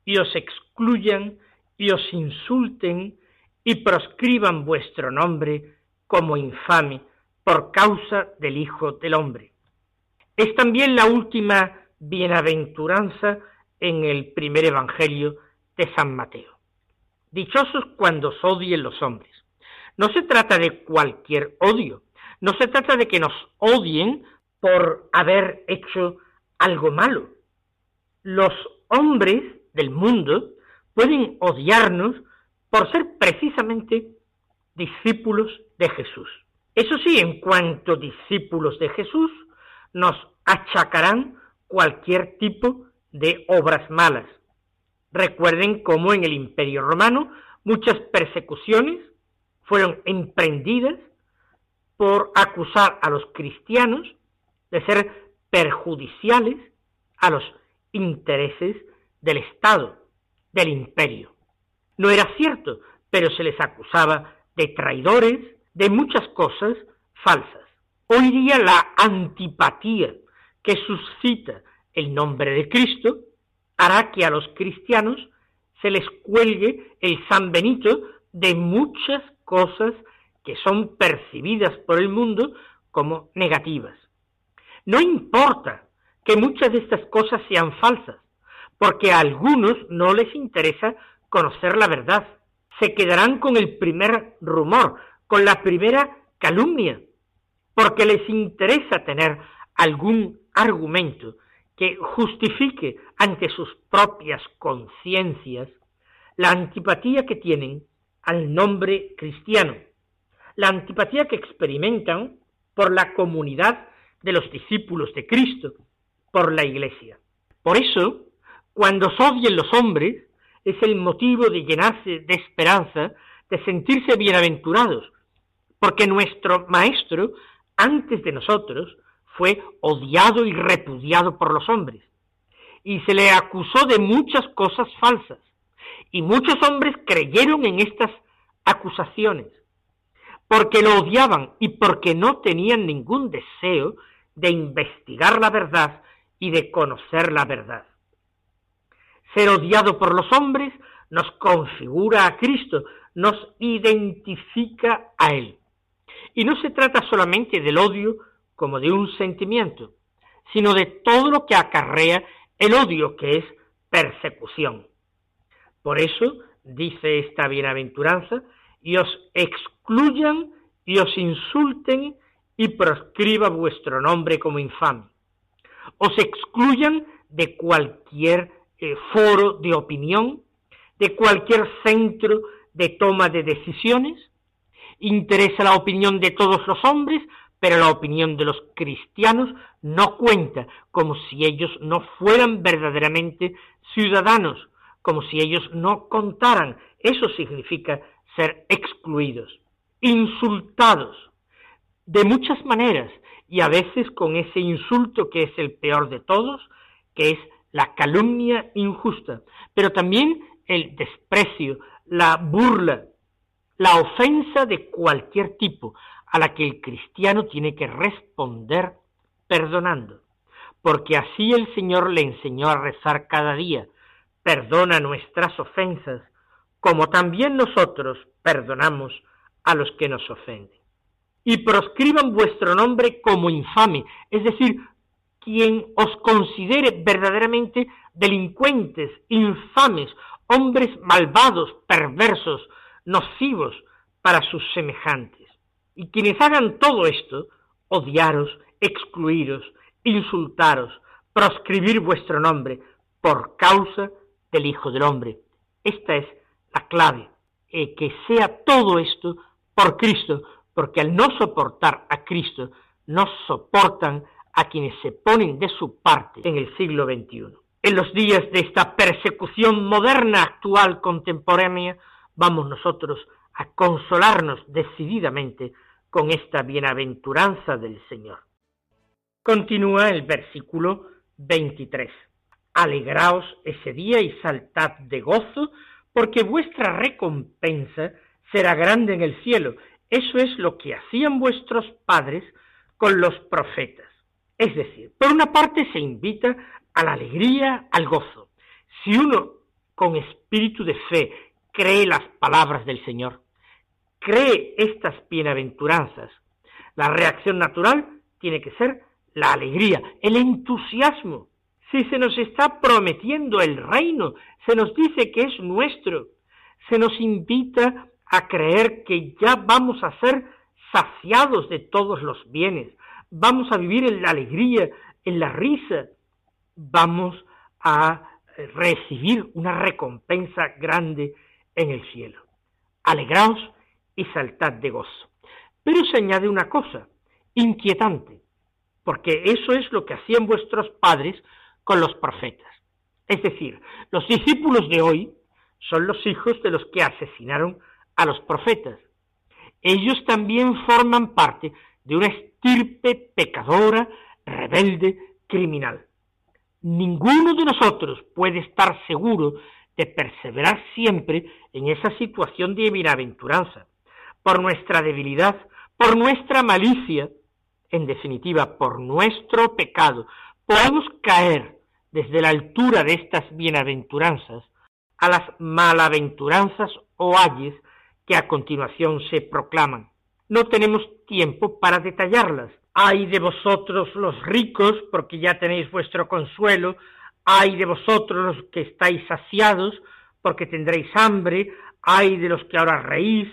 y 0.05 0.19
os 0.19 0.35
excluyan 0.35 1.39
y 1.79 1.93
os 1.93 2.03
insulten 2.13 3.17
y 3.63 3.77
proscriban 3.77 4.65
vuestro 4.65 5.13
nombre 5.13 5.77
como 6.09 6.37
infame 6.37 7.01
por 7.45 7.71
causa 7.71 8.31
del 8.41 8.57
Hijo 8.57 8.91
del 8.91 9.15
Hombre. 9.15 9.53
Es 10.37 10.53
también 10.57 10.97
la 10.97 11.07
última 11.07 11.81
bienaventuranza 12.01 13.39
en 13.79 14.05
el 14.05 14.33
primer 14.33 14.65
Evangelio 14.65 15.37
de 15.77 15.89
San 15.95 16.17
Mateo. 16.17 16.59
Dichosos 17.31 17.85
cuando 17.95 18.31
os 18.31 18.43
odien 18.43 18.83
los 18.83 19.01
hombres. 19.01 19.31
No 19.97 20.09
se 20.09 20.23
trata 20.23 20.59
de 20.59 20.83
cualquier 20.83 21.57
odio, 21.61 22.03
no 22.41 22.51
se 22.59 22.67
trata 22.67 22.97
de 22.97 23.07
que 23.07 23.21
nos 23.21 23.33
odien 23.59 24.25
por 24.59 25.09
haber 25.13 25.63
hecho 25.69 26.17
algo 26.59 26.91
malo. 26.91 27.36
Los 28.27 28.53
hombres 28.89 29.41
del 29.73 29.91
mundo 29.91 30.51
pueden 30.95 31.37
odiarnos 31.39 32.17
por 32.71 32.91
ser 32.91 33.07
precisamente 33.21 34.09
discípulos 34.75 35.49
de 35.79 35.89
Jesús. 35.91 36.29
Eso 36.75 36.99
sí, 37.05 37.21
en 37.21 37.39
cuanto 37.39 37.95
discípulos 37.95 38.81
de 38.81 38.89
Jesús, 38.89 39.31
nos 39.93 40.17
achacarán 40.45 41.37
cualquier 41.69 42.37
tipo 42.39 42.87
de 43.13 43.45
obras 43.47 43.89
malas. 43.91 44.27
Recuerden 45.13 45.85
cómo 45.85 46.13
en 46.13 46.25
el 46.25 46.33
Imperio 46.33 46.83
Romano 46.83 47.31
muchas 47.63 47.95
persecuciones 48.13 49.07
fueron 49.63 50.03
emprendidas 50.05 50.99
por 51.97 52.33
acusar 52.35 52.99
a 53.03 53.09
los 53.09 53.25
cristianos 53.33 54.05
de 54.73 54.85
ser 54.85 55.13
perjudiciales 55.49 56.57
a 57.19 57.31
los 57.31 57.45
intereses 57.97 58.77
del 59.21 59.39
Estado, 59.39 59.97
del 60.53 60.69
imperio. 60.69 61.35
No 61.97 62.11
era 62.11 62.29
cierto, 62.37 62.81
pero 63.11 63.31
se 63.31 63.43
les 63.43 63.59
acusaba 63.61 64.35
de 64.55 64.69
traidores, 64.69 65.39
de 65.75 65.91
muchas 65.91 66.27
cosas 66.29 66.77
falsas. 67.25 67.63
Hoy 68.07 68.31
día 68.31 68.59
la 68.59 68.95
antipatía 68.97 70.15
que 70.63 70.77
suscita 70.87 71.63
el 71.93 72.15
nombre 72.15 72.53
de 72.53 72.69
Cristo 72.69 73.19
hará 73.77 74.11
que 74.13 74.25
a 74.25 74.31
los 74.31 74.47
cristianos 74.55 75.17
se 75.83 75.91
les 75.91 76.09
cuelgue 76.23 76.97
el 77.01 77.19
San 77.29 77.53
Benito 77.53 78.01
de 78.33 78.55
muchas 78.55 79.23
cosas 79.45 79.93
que 80.45 80.57
son 80.57 80.97
percibidas 80.97 81.77
por 81.87 81.99
el 81.99 82.09
mundo 82.09 82.53
como 82.91 83.31
negativas. 83.35 83.99
No 84.85 85.01
importa 85.01 85.86
que 86.27 86.37
muchas 86.37 86.73
de 86.73 86.79
estas 86.79 87.07
cosas 87.07 87.41
sean 87.49 87.73
falsas, 87.79 88.17
porque 88.79 89.13
a 89.13 89.21
algunos 89.21 89.77
no 89.89 90.13
les 90.13 90.35
interesa 90.35 90.95
conocer 91.29 91.77
la 91.77 91.87
verdad. 91.87 92.27
Se 92.81 92.95
quedarán 92.95 93.39
con 93.39 93.57
el 93.57 93.79
primer 93.79 94.37
rumor, 94.41 94.97
con 95.29 95.45
la 95.45 95.63
primera 95.63 96.19
calumnia, 96.39 97.01
porque 97.75 98.05
les 98.05 98.29
interesa 98.29 99.05
tener 99.05 99.39
algún 99.77 100.41
argumento 100.53 101.37
que 101.77 101.97
justifique 101.97 102.97
ante 103.19 103.49
sus 103.51 103.69
propias 103.89 104.43
conciencias 104.59 105.69
la 106.37 106.51
antipatía 106.51 107.25
que 107.25 107.37
tienen 107.37 107.85
al 108.23 108.53
nombre 108.53 109.15
cristiano, 109.17 109.77
la 110.57 110.69
antipatía 110.69 111.27
que 111.27 111.37
experimentan 111.37 112.41
por 112.75 112.93
la 112.93 113.15
comunidad 113.15 113.89
de 114.23 114.33
los 114.33 114.51
discípulos 114.51 115.15
de 115.15 115.27
Cristo, 115.27 115.75
por 116.37 116.53
la 116.53 116.67
Iglesia. 116.67 117.19
Por 117.63 117.79
eso, 117.79 118.27
cuando 118.75 119.09
se 119.17 119.23
odien 119.23 119.57
los 119.57 119.73
hombres, 119.73 120.25
es 120.67 120.77
el 120.83 120.95
motivo 120.95 121.49
de 121.49 121.65
llenarse 121.65 122.11
de 122.29 122.35
esperanza, 122.35 123.15
de 123.49 123.65
sentirse 123.65 124.19
bienaventurados, 124.19 125.11
porque 125.79 126.07
nuestro 126.07 126.67
Maestro, 126.69 127.33
antes 127.79 128.23
de 128.23 128.33
nosotros, 128.33 128.99
fue 129.39 129.63
odiado 129.81 130.45
y 130.45 130.53
repudiado 130.53 131.39
por 131.39 131.55
los 131.55 131.67
hombres, 131.71 132.03
y 132.85 133.01
se 133.07 133.15
le 133.15 133.31
acusó 133.31 133.87
de 133.87 133.99
muchas 133.99 134.47
cosas 134.49 134.89
falsas, 135.01 135.39
y 136.11 136.21
muchos 136.21 136.57
hombres 136.69 136.97
creyeron 137.07 137.65
en 137.65 137.81
estas 137.81 138.11
acusaciones, 138.67 139.47
porque 140.49 140.83
lo 140.83 140.99
odiaban 140.99 141.53
y 141.61 141.69
porque 141.71 142.15
no 142.15 142.41
tenían 142.41 142.85
ningún 142.85 143.31
deseo 143.31 143.97
de 144.35 144.51
investigar 144.51 145.41
la 145.41 145.49
verdad 145.49 146.03
y 146.39 146.51
de 146.51 146.71
conocer 146.71 147.33
la 147.33 147.45
verdad. 147.45 147.87
Ser 149.35 149.49
odiado 149.49 149.99
por 149.99 150.15
los 150.15 150.31
hombres 150.33 150.73
nos 151.11 151.31
configura 151.33 152.27
a 152.27 152.37
Cristo, 152.37 152.85
nos 153.15 153.35
identifica 153.59 155.13
a 155.17 155.33
Él. 155.33 155.59
Y 156.35 156.45
no 156.45 156.61
se 156.61 156.71
trata 156.71 157.03
solamente 157.09 157.61
del 157.61 157.79
odio 157.79 158.17
como 158.55 158.81
de 158.81 158.91
un 158.91 159.11
sentimiento, 159.17 159.93
sino 160.53 160.75
de 160.75 160.87
todo 161.05 161.31
lo 161.31 161.47
que 161.47 161.55
acarrea 161.55 162.25
el 162.59 162.75
odio, 162.75 163.17
que 163.17 163.39
es 163.39 163.45
persecución. 163.91 164.87
Por 165.83 166.01
eso 166.01 166.39
dice 166.65 167.21
esta 167.21 167.49
bienaventuranza, 167.49 168.43
y 168.83 168.97
os 168.97 169.09
excluyan 169.35 170.53
y 170.85 170.99
os 170.99 171.17
insulten 171.19 172.17
y 172.57 172.69
proscriba 172.69 173.49
vuestro 173.49 174.01
nombre 174.01 174.39
como 174.39 174.59
infame. 174.59 175.05
Os 175.99 176.17
excluyan 176.19 177.07
de 177.31 177.57
cualquier 177.57 178.51
eh, 178.79 178.95
foro 179.13 179.55
de 179.55 179.75
opinión, 179.75 180.43
de 180.99 181.15
cualquier 181.15 181.69
centro 181.85 182.43
de 182.75 182.91
toma 182.91 183.29
de 183.29 183.43
decisiones. 183.43 184.19
Interesa 184.99 185.65
la 185.65 185.75
opinión 185.75 186.21
de 186.21 186.31
todos 186.31 186.67
los 186.67 186.79
hombres, 186.85 187.23
pero 187.59 187.79
la 187.79 187.91
opinión 187.91 188.37
de 188.37 188.45
los 188.45 188.57
cristianos 188.75 189.49
no 189.83 190.17
cuenta, 190.17 190.67
como 190.91 191.15
si 191.29 191.45
ellos 191.45 191.71
no 191.81 192.01
fueran 192.19 192.63
verdaderamente 192.63 193.55
ciudadanos, 193.95 194.69
como 195.03 195.23
si 195.23 195.41
ellos 195.41 195.63
no 195.73 196.09
contaran. 196.09 196.77
Eso 196.99 197.29
significa 197.31 198.01
ser 198.37 198.67
excluidos, 198.69 199.61
insultados, 200.01 201.17
de 202.05 202.25
muchas 202.25 202.65
maneras 202.65 203.11
y 203.49 203.61
a 203.61 203.69
veces 203.69 204.11
con 204.13 204.37
ese 204.37 204.61
insulto 204.61 205.31
que 205.31 205.45
es 205.45 205.53
el 205.59 205.73
peor 205.73 206.09
de 206.09 206.21
todos, 206.21 206.61
que 207.15 207.31
es 207.31 207.39
la 207.73 207.95
calumnia 207.95 208.71
injusta, 208.75 209.43
pero 209.75 209.91
también 209.91 210.41
el 210.67 210.97
desprecio, 210.97 211.79
la 212.07 212.37
burla, 212.37 213.05
la 213.79 213.97
ofensa 213.97 214.67
de 214.67 214.91
cualquier 214.91 215.57
tipo 215.59 215.95
a 216.27 216.39
la 216.39 216.55
que 216.55 216.67
el 216.67 216.81
cristiano 216.81 217.47
tiene 217.47 217.75
que 217.75 217.87
responder 217.87 218.95
perdonando, 219.47 220.21
porque 220.83 221.17
así 221.17 221.53
el 221.53 221.73
Señor 221.75 222.11
le 222.11 222.23
enseñó 222.23 222.69
a 222.69 222.81
rezar 222.81 223.29
cada 223.29 223.55
día, 223.55 223.87
perdona 224.43 225.01
nuestras 225.01 225.59
ofensas, 225.59 226.23
como 226.81 227.09
también 227.09 227.57
nosotros 227.57 228.19
perdonamos 228.43 229.13
a 229.65 229.75
los 229.75 229.91
que 229.93 230.09
nos 230.09 230.29
ofenden. 230.31 230.86
Y 231.47 231.59
proscriban 231.59 232.35
vuestro 232.35 232.75
nombre 232.75 233.21
como 233.23 233.49
infame, 233.49 234.05
es 234.31 234.43
decir, 234.43 234.81
quien 235.39 235.87
os 235.95 236.17
considere 236.17 237.05
verdaderamente 237.07 237.87
delincuentes, 238.15 239.13
infames, 239.29 240.11
hombres 240.49 240.91
malvados, 241.03 241.73
perversos, 241.87 242.61
nocivos 243.05 243.77
para 244.23 244.43
sus 244.51 244.61
semejantes. 244.75 245.47
Y 245.95 246.09
quienes 246.09 246.41
hagan 246.41 246.79
todo 246.81 247.07
esto, 247.07 247.47
odiaros, 247.87 248.51
excluiros, 248.81 249.63
insultaros, 250.03 250.93
proscribir 251.33 252.01
vuestro 252.01 252.41
nombre 252.41 252.81
por 253.21 253.57
causa 253.57 254.11
del 254.51 254.67
Hijo 254.67 254.91
del 254.91 255.03
Hombre. 255.03 255.39
Esta 255.85 256.17
es 256.17 256.27
la 256.75 256.89
clave, 256.89 257.29
eh, 257.69 257.95
que 257.95 258.13
sea 258.27 258.65
todo 258.65 258.99
esto 258.99 259.37
por 259.77 259.97
Cristo, 259.97 260.43
porque 260.77 261.01
al 261.01 261.17
no 261.17 261.31
soportar 261.39 262.05
a 262.11 262.23
Cristo, 262.23 262.71
no 263.07 263.25
soportan 263.47 264.23
a 264.53 264.69
quienes 264.69 264.93
se 265.01 265.11
ponen 265.11 265.59
de 265.59 265.71
su 265.71 266.03
parte 266.03 266.43
en 266.45 266.59
el 266.59 266.77
siglo 266.77 267.07
XXI. 267.07 267.47
En 267.83 267.97
los 267.97 268.13
días 268.13 268.43
de 268.53 268.61
esta 268.61 268.95
persecución 268.95 269.87
moderna, 269.87 270.43
actual, 270.43 271.01
contemporánea, 271.01 271.97
vamos 272.35 272.69
nosotros 272.69 273.19
a 273.55 273.71
consolarnos 273.71 274.61
decididamente 274.67 275.73
con 276.11 276.31
esta 276.31 276.61
bienaventuranza 276.61 277.79
del 277.79 277.99
Señor. 278.11 278.41
Continúa 279.43 280.11
el 280.11 280.23
versículo 280.23 281.07
23. 281.39 282.11
Alegraos 282.75 283.47
ese 283.65 283.95
día 283.95 284.21
y 284.21 284.39
saltad 284.43 284.99
de 284.99 285.23
gozo, 285.23 285.71
porque 286.13 286.43
vuestra 286.43 286.99
recompensa 286.99 288.13
será 288.53 288.75
grande 288.75 289.15
en 289.15 289.23
el 289.23 289.43
cielo. 289.43 289.77
Eso 290.11 290.39
es 290.39 290.57
lo 290.59 290.79
que 290.79 290.95
hacían 290.95 291.41
vuestros 291.41 291.85
padres 292.05 292.45
con 292.97 293.21
los 293.21 293.35
profetas. 293.51 294.07
Es 294.59 294.75
decir, 294.75 295.13
por 295.19 295.33
una 295.33 295.53
parte 295.53 295.91
se 295.93 295.99
invita 295.99 296.57
a 296.95 297.05
la 297.05 297.13
alegría, 297.13 297.89
al 297.91 298.09
gozo. 298.09 298.49
Si 299.05 299.17
uno 299.17 299.53
con 299.95 300.17
espíritu 300.17 300.85
de 300.85 300.95
fe 301.11 301.33
cree 301.73 302.07
las 302.07 302.23
palabras 302.39 302.87
del 302.87 303.05
Señor, 303.05 303.43
cree 304.19 304.75
estas 304.79 305.15
bienaventuranzas, 305.29 306.31
la 306.95 307.09
reacción 307.09 307.59
natural 307.59 308.09
tiene 308.41 308.61
que 308.61 308.71
ser 308.73 309.03
la 309.35 309.53
alegría, 309.53 310.03
el 310.23 310.37
entusiasmo. 310.37 311.49
Si 311.91 312.05
se 312.05 312.19
nos 312.19 312.37
está 312.39 312.81
prometiendo 312.81 313.61
el 313.61 313.77
reino, 313.77 314.35
se 314.67 314.75
nos 314.75 314.95
dice 314.95 315.31
que 315.31 315.43
es 315.43 315.61
nuestro, 315.61 316.29
se 316.89 316.99
nos 316.99 317.13
invita 317.21 318.09
a 318.27 318.49
creer 318.49 319.05
que 319.05 319.35
ya 319.41 319.57
vamos 319.57 320.03
a 320.03 320.19
ser 320.21 320.45
saciados 320.93 321.69
de 321.69 321.79
todos 321.79 322.23
los 322.23 322.39
bienes, 322.51 322.93
vamos 323.31 323.71
a 323.73 323.79
vivir 323.79 324.05
en 324.05 324.23
la 324.23 324.31
alegría, 324.31 324.89
en 325.25 325.41
la 325.41 325.51
risa, 325.51 326.07
vamos 326.77 327.37
a 327.81 328.23
recibir 328.75 329.51
una 329.55 329.79
recompensa 329.79 330.69
grande 330.79 331.35
en 331.75 331.91
el 331.91 332.03
cielo. 332.13 332.41
Alegraos 333.05 333.59
y 334.15 334.25
saltad 334.27 334.73
de 334.73 334.91
gozo. 334.91 335.31
Pero 335.83 336.05
se 336.07 336.19
añade 336.19 336.49
una 336.49 336.69
cosa 336.69 337.07
inquietante, 337.55 338.41
porque 339.05 339.43
eso 339.45 339.73
es 339.73 339.91
lo 339.93 340.05
que 340.05 340.15
hacían 340.15 340.47
vuestros 340.47 340.89
padres 341.01 341.41
con 341.85 342.01
los 342.01 342.15
profetas. 342.17 342.67
Es 343.29 343.43
decir, 343.43 343.81
los 344.11 344.27
discípulos 344.27 344.89
de 344.89 345.03
hoy 345.03 345.33
son 345.91 346.07
los 346.07 346.25
hijos 346.27 346.61
de 346.63 346.71
los 346.71 346.85
que 346.93 347.03
asesinaron 347.03 347.79
a 348.17 348.25
los 348.25 348.41
profetas. 348.41 348.99
Ellos 349.83 350.25
también 350.27 350.75
forman 350.87 351.35
parte 351.35 351.73
de 352.05 352.17
una 352.17 352.27
estirpe 352.27 353.31
pecadora, 353.35 354.09
rebelde, 354.45 355.19
criminal. 355.47 356.07
Ninguno 356.83 357.55
de 357.55 357.65
nosotros 357.65 358.23
puede 358.35 358.61
estar 358.61 358.99
seguro 359.07 359.55
de 359.97 360.07
perseverar 360.07 360.83
siempre 360.95 361.47
en 361.73 361.89
esa 361.89 362.17
situación 362.19 362.75
de 362.75 362.91
bienaventuranza, 362.91 363.87
por 364.43 364.61
nuestra 364.61 365.03
debilidad, 365.03 365.57
por 365.97 366.17
nuestra 366.17 366.63
malicia, 366.63 367.31
en 367.91 368.07
definitiva, 368.07 368.77
por 368.79 369.01
nuestro 369.01 369.75
pecado, 369.75 370.27
podemos 370.67 371.05
caer 371.23 371.79
desde 372.13 372.41
la 372.41 372.51
altura 372.51 373.05
de 373.05 373.15
estas 373.15 373.45
bienaventuranzas 373.57 374.65
a 375.19 375.29
las 375.29 375.43
malaventuranzas 375.59 376.91
o 377.17 377.37
ayes 377.37 377.75
que 378.27 378.37
a 378.37 378.49
continuación 378.49 379.21
se 379.31 379.41
proclaman. 379.41 380.11
No 380.49 380.65
tenemos 380.65 381.03
tiempo 381.27 381.79
para 381.81 381.99
detallarlas. 381.99 382.71
Ay 382.93 383.27
de 383.27 383.39
vosotros 383.39 384.15
los 384.15 384.41
ricos, 384.45 384.95
porque 385.11 385.39
ya 385.39 385.59
tenéis 385.59 385.91
vuestro 385.91 386.29
consuelo, 386.29 386.97
ay 387.45 387.77
de 387.77 387.85
vosotros 387.85 388.57
los 388.57 388.65
que 388.71 388.83
estáis 388.83 389.27
saciados, 389.29 389.95
porque 390.43 390.67
tendréis 390.67 391.09
hambre, 391.15 391.73
ay 392.03 392.37
de 392.37 392.49
los 392.49 392.65
que 392.65 392.79
ahora 392.79 393.03
reís, 393.03 393.49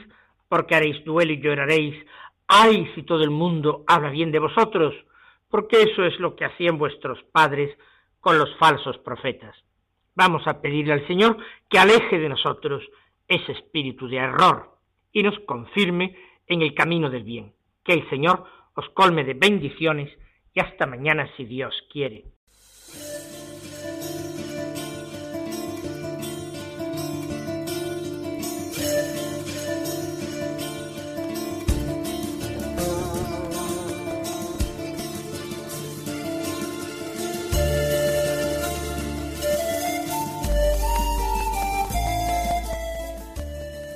porque 0.47 0.75
haréis 0.75 1.03
duelo 1.03 1.33
y 1.33 1.41
lloraréis, 1.41 2.05
ay 2.47 2.89
si 2.95 3.03
todo 3.03 3.23
el 3.23 3.31
mundo 3.31 3.83
habla 3.87 4.09
bien 4.09 4.31
de 4.31 4.39
vosotros, 4.39 4.93
porque 5.49 5.81
eso 5.81 6.03
es 6.03 6.19
lo 6.19 6.35
que 6.35 6.45
hacían 6.45 6.77
vuestros 6.77 7.21
padres 7.31 7.75
con 8.19 8.37
los 8.37 8.55
falsos 8.57 8.97
profetas. 8.99 9.55
Vamos 10.15 10.47
a 10.47 10.61
pedirle 10.61 10.93
al 10.93 11.07
Señor 11.07 11.37
que 11.69 11.79
aleje 11.79 12.19
de 12.19 12.29
nosotros 12.29 12.83
ese 13.35 13.53
espíritu 13.53 14.07
de 14.07 14.17
error 14.17 14.77
y 15.11 15.23
nos 15.23 15.37
confirme 15.41 16.15
en 16.47 16.61
el 16.61 16.73
camino 16.73 17.09
del 17.09 17.23
bien. 17.23 17.53
Que 17.83 17.93
el 17.93 18.09
Señor 18.09 18.45
os 18.75 18.89
colme 18.89 19.23
de 19.23 19.33
bendiciones 19.33 20.09
y 20.53 20.59
hasta 20.59 20.85
mañana 20.85 21.29
si 21.35 21.45
Dios 21.45 21.73
quiere. 21.91 22.25